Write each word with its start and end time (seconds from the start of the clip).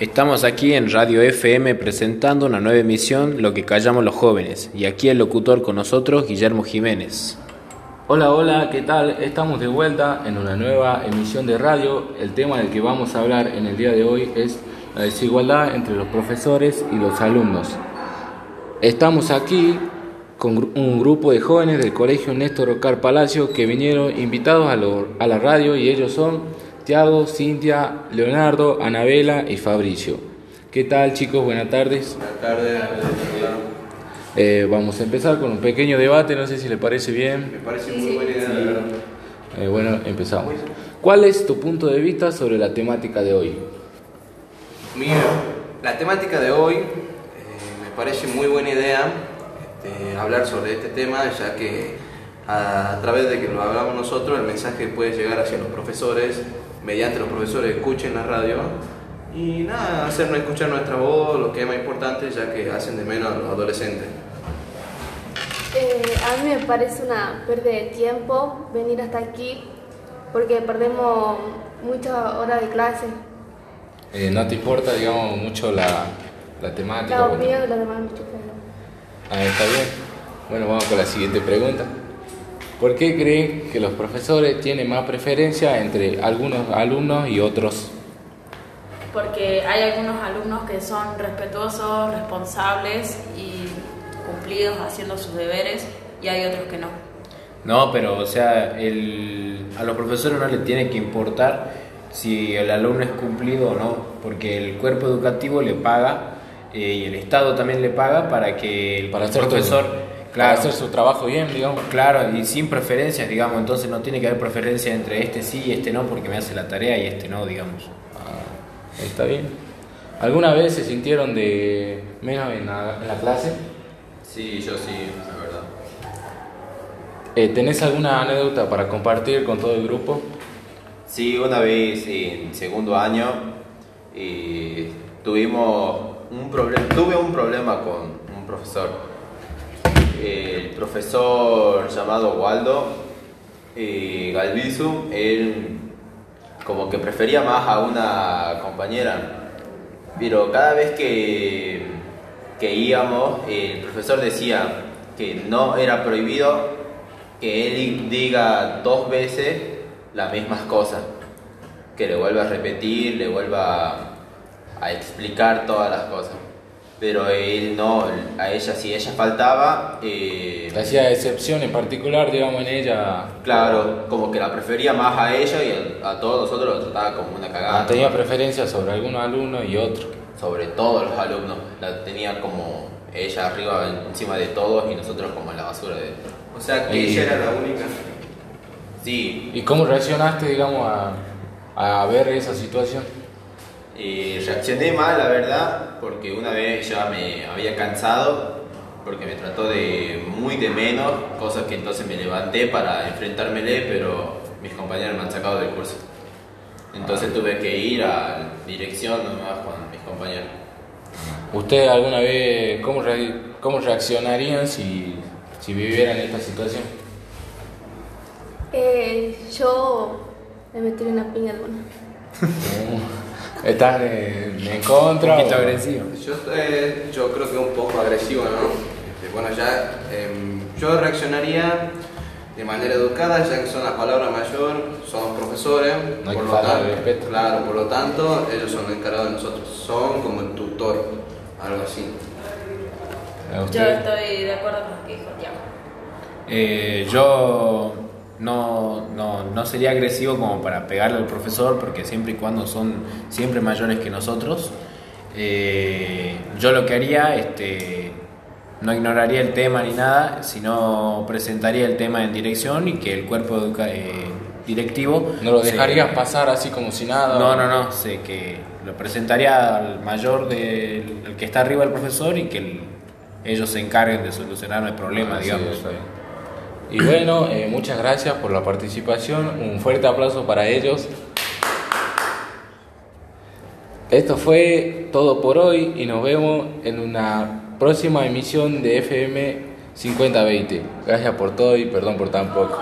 Estamos 0.00 0.44
aquí 0.44 0.74
en 0.74 0.92
Radio 0.92 1.20
FM 1.22 1.74
presentando 1.74 2.46
una 2.46 2.60
nueva 2.60 2.78
emisión, 2.78 3.42
Lo 3.42 3.52
que 3.52 3.64
callamos 3.64 4.04
los 4.04 4.14
jóvenes, 4.14 4.70
y 4.72 4.84
aquí 4.84 5.08
el 5.08 5.18
locutor 5.18 5.60
con 5.62 5.74
nosotros, 5.74 6.28
Guillermo 6.28 6.62
Jiménez. 6.62 7.36
Hola, 8.06 8.32
hola, 8.32 8.70
¿qué 8.70 8.82
tal? 8.82 9.16
Estamos 9.20 9.58
de 9.58 9.66
vuelta 9.66 10.22
en 10.24 10.38
una 10.38 10.54
nueva 10.54 11.02
emisión 11.04 11.46
de 11.46 11.58
radio. 11.58 12.12
El 12.20 12.32
tema 12.32 12.58
del 12.58 12.68
que 12.68 12.80
vamos 12.80 13.16
a 13.16 13.22
hablar 13.22 13.48
en 13.48 13.66
el 13.66 13.76
día 13.76 13.90
de 13.90 14.04
hoy 14.04 14.30
es 14.36 14.60
la 14.94 15.02
desigualdad 15.02 15.74
entre 15.74 15.96
los 15.96 16.06
profesores 16.06 16.84
y 16.92 16.94
los 16.94 17.20
alumnos. 17.20 17.68
Estamos 18.80 19.32
aquí 19.32 19.80
con 20.38 20.70
un 20.76 21.00
grupo 21.00 21.32
de 21.32 21.40
jóvenes 21.40 21.78
del 21.80 21.92
Colegio 21.92 22.34
Néstor 22.34 22.70
Ocar 22.70 23.00
Palacio 23.00 23.52
que 23.52 23.66
vinieron 23.66 24.16
invitados 24.16 24.68
a, 24.68 24.74
a 25.24 25.26
la 25.26 25.38
radio 25.40 25.74
y 25.74 25.88
ellos 25.88 26.12
son 26.12 26.42
Tiago, 26.88 27.26
Cintia, 27.26 28.04
Leonardo, 28.12 28.82
Anabela 28.82 29.44
y 29.46 29.58
Fabricio. 29.58 30.16
¿Qué 30.70 30.84
tal 30.84 31.12
chicos? 31.12 31.44
Buenas 31.44 31.68
tardes. 31.68 32.16
Buenas 32.16 32.40
tardes. 32.40 32.80
Eh, 34.34 34.66
vamos 34.70 34.98
a 34.98 35.02
empezar 35.02 35.38
con 35.38 35.50
un 35.50 35.58
pequeño 35.58 35.98
debate, 35.98 36.34
no 36.34 36.46
sé 36.46 36.56
si 36.56 36.66
les 36.66 36.78
parece 36.78 37.12
bien. 37.12 37.52
Me 37.52 37.58
parece 37.58 37.92
muy 37.92 38.12
buena 38.12 38.30
idea, 38.30 38.48
la 38.48 38.60
verdad. 38.60 38.82
Eh, 39.58 39.68
bueno, 39.68 40.00
empezamos. 40.06 40.54
¿Cuál 41.02 41.24
es 41.24 41.44
tu 41.44 41.60
punto 41.60 41.88
de 41.88 42.00
vista 42.00 42.32
sobre 42.32 42.56
la 42.56 42.72
temática 42.72 43.20
de 43.20 43.34
hoy? 43.34 43.58
Mira, 44.96 45.20
la 45.82 45.98
temática 45.98 46.40
de 46.40 46.52
hoy 46.52 46.76
eh, 46.76 46.86
me 47.84 47.94
parece 47.94 48.28
muy 48.28 48.46
buena 48.46 48.70
idea 48.70 49.12
este, 49.84 50.16
hablar 50.16 50.46
sobre 50.46 50.72
este 50.72 50.88
tema, 50.88 51.30
ya 51.38 51.54
que 51.54 51.96
a, 52.48 52.94
a 52.94 53.00
través 53.00 53.28
de 53.30 53.40
que 53.40 53.48
lo 53.48 53.62
hablamos 53.62 53.94
nosotros, 53.94 54.38
el 54.40 54.46
mensaje 54.46 54.88
puede 54.88 55.12
llegar 55.12 55.38
hacia 55.38 55.58
los 55.58 55.68
profesores, 55.68 56.42
mediante 56.84 57.20
los 57.20 57.28
profesores 57.28 57.76
escuchen 57.76 58.14
la 58.14 58.24
radio 58.24 58.56
y 59.34 59.62
nada, 59.62 60.06
hacernos 60.06 60.38
escuchar 60.38 60.70
nuestra 60.70 60.96
voz, 60.96 61.38
lo 61.38 61.52
que 61.52 61.60
es 61.60 61.66
más 61.66 61.76
importante, 61.76 62.30
ya 62.30 62.52
que 62.52 62.70
hacen 62.70 62.96
de 62.96 63.04
menos 63.04 63.32
a 63.32 63.36
los 63.36 63.48
adolescentes. 63.48 64.08
Eh, 65.74 66.14
a 66.24 66.42
mí 66.42 66.48
me 66.50 66.58
parece 66.66 67.04
una 67.04 67.44
pérdida 67.46 67.72
de 67.72 67.84
tiempo 67.86 68.70
venir 68.72 69.00
hasta 69.02 69.18
aquí 69.18 69.64
porque 70.32 70.60
perdemos 70.62 71.38
muchas 71.82 72.34
horas 72.34 72.60
de 72.62 72.68
clase. 72.70 73.06
Eh, 74.12 74.30
¿No 74.30 74.46
te 74.46 74.54
importa, 74.54 74.92
digamos, 74.94 75.36
mucho 75.36 75.70
la, 75.72 76.06
la 76.60 76.74
temática? 76.74 77.16
La 77.16 77.26
Bueno, 77.26 77.34
opinión 77.34 77.60
de 77.60 77.68
los 77.68 77.78
demás 77.78 77.98
ah, 79.30 79.44
está 79.44 79.64
bien. 79.64 79.88
Bueno, 80.48 80.66
vamos 80.68 80.84
con 80.86 80.98
la 80.98 81.04
siguiente 81.06 81.40
pregunta. 81.40 81.84
¿Por 82.80 82.94
qué 82.94 83.16
creen 83.16 83.70
que 83.72 83.80
los 83.80 83.92
profesores 83.92 84.60
tienen 84.60 84.88
más 84.88 85.04
preferencia 85.04 85.80
entre 85.80 86.22
algunos 86.22 86.70
alumnos 86.72 87.28
y 87.28 87.40
otros? 87.40 87.90
porque 89.12 89.62
hay 89.62 89.90
algunos 89.90 90.22
alumnos 90.22 90.68
que 90.70 90.80
son 90.82 91.18
respetuosos, 91.18 92.12
responsables 92.14 93.18
y 93.36 93.64
cumplidos 94.30 94.76
haciendo 94.78 95.16
sus 95.16 95.34
deberes 95.34 95.88
y 96.22 96.28
hay 96.28 96.44
otros 96.44 96.64
que 96.68 96.76
no. 96.76 96.88
No, 97.64 97.90
pero 97.90 98.18
o 98.18 98.26
sea, 98.26 98.78
el- 98.78 99.66
a 99.78 99.82
los 99.82 99.96
profesores 99.96 100.38
no 100.38 100.46
les 100.46 100.62
tiene 100.62 100.90
que 100.90 100.98
importar 100.98 101.72
si 102.12 102.54
el 102.54 102.70
alumno 102.70 103.02
es 103.02 103.10
cumplido 103.10 103.70
o 103.70 103.74
no, 103.74 103.96
porque 104.22 104.58
el 104.58 104.76
cuerpo 104.76 105.06
educativo 105.06 105.62
le 105.62 105.72
paga 105.74 106.34
eh, 106.74 106.78
y 106.78 107.04
el 107.06 107.14
Estado 107.14 107.54
también 107.54 107.80
le 107.80 107.88
paga 107.90 108.28
para 108.28 108.56
que 108.56 108.98
el 109.00 109.10
Para 109.10 109.24
hacer 109.24 109.42
Para 110.30 110.54
claro, 110.54 110.60
hacer 110.60 110.72
su 110.72 110.88
trabajo 110.88 111.26
bien, 111.26 111.52
digamos. 111.52 111.82
claro, 111.90 112.36
y 112.36 112.44
sin 112.44 112.68
preferencias, 112.68 113.28
digamos, 113.28 113.58
entonces 113.58 113.88
no 113.88 114.00
tiene 114.00 114.20
que 114.20 114.28
haber 114.28 114.38
preferencia 114.38 114.94
entre 114.94 115.22
este 115.24 115.42
sí 115.42 115.64
y 115.66 115.72
este 115.72 115.92
no, 115.92 116.02
porque 116.04 116.28
me 116.28 116.36
hace 116.36 116.54
la 116.54 116.68
tarea 116.68 116.96
y 116.98 117.06
este 117.06 117.28
no, 117.28 117.46
digamos. 117.46 117.84
Ah, 118.14 119.02
está 119.04 119.24
bien. 119.24 119.48
¿Alguna 120.20 120.52
vez 120.52 120.74
se 120.74 120.84
sintieron 120.84 121.34
de 121.34 122.02
menos 122.22 122.52
en 122.52 122.66
la, 122.66 122.98
en 123.00 123.08
la 123.08 123.14
clase? 123.14 123.52
Sí, 124.22 124.60
yo 124.60 124.76
sí, 124.76 124.92
la 125.26 125.42
verdad. 125.42 125.62
Eh, 127.34 127.48
¿Tenés 127.48 127.82
alguna 127.82 128.22
anécdota 128.22 128.68
para 128.68 128.88
compartir 128.88 129.44
con 129.44 129.58
todo 129.58 129.74
el 129.74 129.84
grupo? 129.84 130.20
Sí, 131.06 131.38
una 131.38 131.60
vez 131.60 132.04
en 132.06 132.54
segundo 132.54 132.96
año 132.96 133.26
eh, 134.14 134.90
tuvimos 135.24 136.16
un 136.30 136.50
problema, 136.50 136.86
tuve 136.94 137.16
un 137.16 137.32
problema 137.32 137.80
con 137.80 138.36
un 138.36 138.46
profesor. 138.46 138.90
El 140.22 140.70
profesor 140.70 141.88
llamado 141.88 142.34
Waldo 142.34 142.86
eh, 143.76 144.36
él 145.12 145.78
como 146.64 146.90
que 146.90 146.98
prefería 146.98 147.42
más 147.42 147.68
a 147.68 147.78
una 147.80 148.60
compañera, 148.60 149.52
pero 150.18 150.50
cada 150.50 150.74
vez 150.74 150.90
que, 150.96 151.86
que 152.58 152.74
íbamos, 152.74 153.40
el 153.48 153.80
profesor 153.80 154.20
decía 154.20 154.84
que 155.16 155.44
no 155.48 155.76
era 155.76 156.02
prohibido 156.04 156.76
que 157.40 157.68
él 157.68 158.10
diga 158.10 158.80
dos 158.82 159.08
veces 159.08 159.62
las 160.14 160.32
mismas 160.32 160.62
cosas, 160.62 161.02
que 161.96 162.08
le 162.08 162.16
vuelva 162.16 162.42
a 162.42 162.48
repetir, 162.48 163.16
le 163.16 163.28
vuelva 163.28 164.14
a 164.80 164.92
explicar 164.92 165.64
todas 165.66 165.90
las 165.90 166.02
cosas. 166.04 166.47
Pero 167.00 167.28
él 167.28 167.76
no, 167.76 168.06
a 168.38 168.50
ella 168.50 168.74
si 168.74 168.92
ella 168.92 169.12
faltaba, 169.16 170.00
eh, 170.02 170.68
¿Te 170.74 170.80
hacía 170.80 171.10
excepción 171.12 171.62
en 171.62 171.70
particular, 171.70 172.30
digamos, 172.32 172.60
en 172.62 172.66
ella? 172.66 173.26
claro, 173.44 174.06
como 174.08 174.32
que 174.32 174.40
la 174.40 174.50
prefería 174.50 174.92
más 174.92 175.16
a 175.16 175.32
ella 175.36 175.62
y 175.62 176.00
a, 176.02 176.10
a 176.10 176.20
todos 176.20 176.50
nosotros 176.50 176.76
lo 176.78 176.84
trataba 176.90 177.14
como 177.16 177.36
una 177.36 177.48
cagada. 177.52 177.82
Ah, 177.82 177.86
tenía 177.86 178.10
preferencia 178.10 178.66
sobre 178.66 178.92
algunos 178.92 179.22
alumnos 179.22 179.64
y 179.68 179.76
otros. 179.76 180.08
Sobre 180.40 180.66
todos 180.68 181.08
los 181.08 181.16
alumnos, 181.18 181.56
la 181.80 182.02
tenía 182.04 182.40
como 182.40 182.88
ella 183.14 183.46
arriba 183.46 183.86
encima 184.08 184.36
de 184.36 184.46
todos 184.48 184.90
y 184.90 184.96
nosotros 184.96 185.30
como 185.32 185.52
en 185.52 185.56
la 185.56 185.64
basura 185.64 185.94
de... 185.94 186.12
O 186.56 186.60
sea, 186.60 186.88
que 186.88 186.96
Y- 186.96 187.10
ella 187.12 187.22
era 187.22 187.36
la 187.44 187.50
única. 187.52 187.84
Sí, 189.04 189.52
¿Y 189.54 189.62
cómo 189.62 189.84
reaccionaste, 189.84 190.46
digamos, 190.46 190.84
a, 190.86 192.02
a 192.02 192.06
ver 192.06 192.26
esa 192.28 192.52
situación? 192.54 193.04
Y 193.98 194.38
reaccioné 194.40 194.92
mal, 194.92 195.18
la 195.18 195.28
verdad, 195.28 195.98
porque 196.00 196.32
una 196.32 196.50
vez 196.50 196.88
ya 196.88 197.06
me 197.06 197.44
había 197.46 197.74
cansado, 197.74 198.58
porque 199.04 199.26
me 199.26 199.34
trató 199.34 199.68
de 199.68 200.24
muy 200.28 200.56
de 200.56 200.70
menos, 200.70 201.12
cosas 201.38 201.64
que 201.64 201.74
entonces 201.74 202.06
me 202.06 202.16
levanté 202.16 202.68
para 202.68 203.08
enfrentármele, 203.08 203.80
pero 203.88 204.36
mis 204.62 204.72
compañeros 204.74 205.16
me 205.16 205.22
han 205.22 205.32
sacado 205.32 205.58
del 205.58 205.70
curso. 205.70 205.96
Entonces 206.94 207.34
tuve 207.34 207.58
que 207.58 207.76
ir 207.76 208.02
a 208.04 208.50
dirección 208.66 209.18
nomás 209.24 209.58
con 209.64 209.90
mis 209.90 210.00
compañeros. 210.00 210.48
¿Ustedes 211.52 211.90
alguna 211.90 212.20
vez, 212.20 212.80
cómo, 212.82 213.02
re- 213.02 213.34
cómo 213.60 213.80
reaccionarían 213.80 214.66
si, 214.68 215.16
si 215.60 215.74
vivieran 215.74 216.18
esta 216.18 216.38
situación? 216.38 216.82
Eh, 218.72 219.36
yo 219.58 220.20
me 220.72 220.80
metí 220.82 221.02
una 221.04 221.32
piña 221.32 221.52
de 221.54 221.60
una. 221.60 221.78
¿Están 223.64 224.02
en, 224.02 224.60
en 224.66 224.82
contra? 224.82 225.32
Un 225.34 225.38
poquito 225.38 225.56
o- 225.56 225.58
agresivo. 225.58 226.04
Yo, 226.24 226.34
eh, 226.54 227.10
yo 227.12 227.32
creo 227.32 227.50
que 227.50 227.56
un 227.58 227.74
poco 227.74 228.00
agresivo, 228.00 228.44
¿no? 228.44 228.68
Este, 229.14 229.28
bueno, 229.32 229.48
ya 229.56 229.98
em, 230.12 230.60
yo 230.78 231.00
reaccionaría 231.00 231.90
de 232.56 232.64
manera 232.64 232.94
educada, 232.94 233.44
ya 233.44 233.60
que 233.62 233.66
son 233.68 233.84
la 233.84 233.96
palabra 233.96 234.30
mayor, 234.30 234.82
son 235.08 235.36
profesores, 235.36 235.94
No 236.24 236.30
hay 236.30 236.36
por 236.36 236.46
lo 236.46 236.52
tanto, 236.52 236.84
respeto. 236.88 237.28
claro, 237.28 237.64
por 237.64 237.74
lo 237.76 237.84
tanto, 237.86 238.48
ellos 238.52 238.70
son 238.70 238.82
los 238.84 238.92
encargados 238.92 239.26
de 239.28 239.32
nosotros, 239.34 239.68
son 239.86 240.22
como 240.22 240.40
el 240.40 240.50
tutor, 240.54 241.04
algo 241.62 241.82
así. 241.84 242.06
¿A 243.52 243.58
Yo 243.70 243.82
estoy 243.82 244.44
de 244.44 244.52
acuerdo 244.54 244.78
con 244.82 244.90
lo 244.90 245.06
que 245.06 245.12
dijo 245.16 245.30
Tiago. 245.38 245.56
Eh, 246.48 247.06
yo 247.10 247.94
no, 248.38 249.08
no, 249.16 249.44
no 249.44 249.66
sería 249.66 249.90
agresivo 249.90 250.36
como 250.36 250.60
para 250.62 250.86
pegarle 250.86 251.18
al 251.18 251.26
profesor, 251.26 251.78
porque 251.78 252.04
siempre 252.04 252.32
y 252.32 252.34
cuando 252.36 252.66
son 252.66 252.94
siempre 253.30 253.60
mayores 253.60 253.98
que 253.98 254.10
nosotros, 254.10 254.70
eh, 255.36 256.36
yo 256.58 256.72
lo 256.72 256.84
que 256.86 256.94
haría, 256.94 257.34
este, 257.36 258.12
no 258.80 258.92
ignoraría 258.92 259.40
el 259.40 259.52
tema 259.52 259.82
ni 259.82 259.92
nada, 259.92 260.42
sino 260.42 261.24
presentaría 261.26 261.86
el 261.86 261.96
tema 261.96 262.22
en 262.24 262.32
dirección 262.32 262.88
y 262.88 262.94
que 262.94 263.14
el 263.14 263.24
cuerpo 263.26 263.56
educa- 263.56 263.88
eh, 263.88 264.26
directivo... 264.66 265.32
¿No 265.42 265.52
lo 265.52 265.62
se- 265.64 265.72
dejarías 265.72 266.14
pasar 266.14 266.48
así 266.50 266.70
como 266.70 266.92
si 266.92 267.04
nada? 267.06 267.38
No, 267.38 267.56
no, 267.56 267.66
no, 267.66 267.90
sé 267.92 268.20
que 268.20 268.56
lo 268.84 268.92
presentaría 268.96 269.76
al 269.76 270.00
mayor 270.04 270.48
del 270.48 271.22
el 271.26 271.36
que 271.36 271.44
está 271.44 271.60
arriba 271.60 271.82
del 271.82 271.92
profesor 271.92 272.36
y 272.38 272.44
que 272.44 272.58
el- 272.58 272.80
ellos 273.44 273.70
se 273.70 273.80
encarguen 273.80 274.22
de 274.22 274.32
solucionar 274.32 274.84
el 274.86 274.94
problema, 274.94 275.36
Ah, 275.36 275.40
digamos. 275.40 275.78
Y 276.90 277.02
bueno, 277.02 277.48
eh, 277.50 277.68
muchas 277.70 277.98
gracias 277.98 278.34
por 278.34 278.50
la 278.50 278.64
participación. 278.64 279.60
Un 279.60 279.80
fuerte 279.80 280.06
aplauso 280.06 280.46
para 280.46 280.66
ellos. 280.68 281.06
Esto 284.10 284.38
fue 284.38 285.08
todo 285.12 285.42
por 285.42 285.58
hoy 285.58 285.92
y 285.96 286.06
nos 286.06 286.22
vemos 286.22 286.66
en 286.84 286.98
una 286.98 287.76
próxima 287.78 288.26
emisión 288.26 288.80
de 288.82 288.98
FM 288.98 289.56
5020. 289.94 290.82
Gracias 291.06 291.34
por 291.34 291.54
todo 291.54 291.76
y 291.76 291.84
perdón 291.84 292.16
por 292.16 292.30
tan 292.30 292.54
poco. 292.54 292.78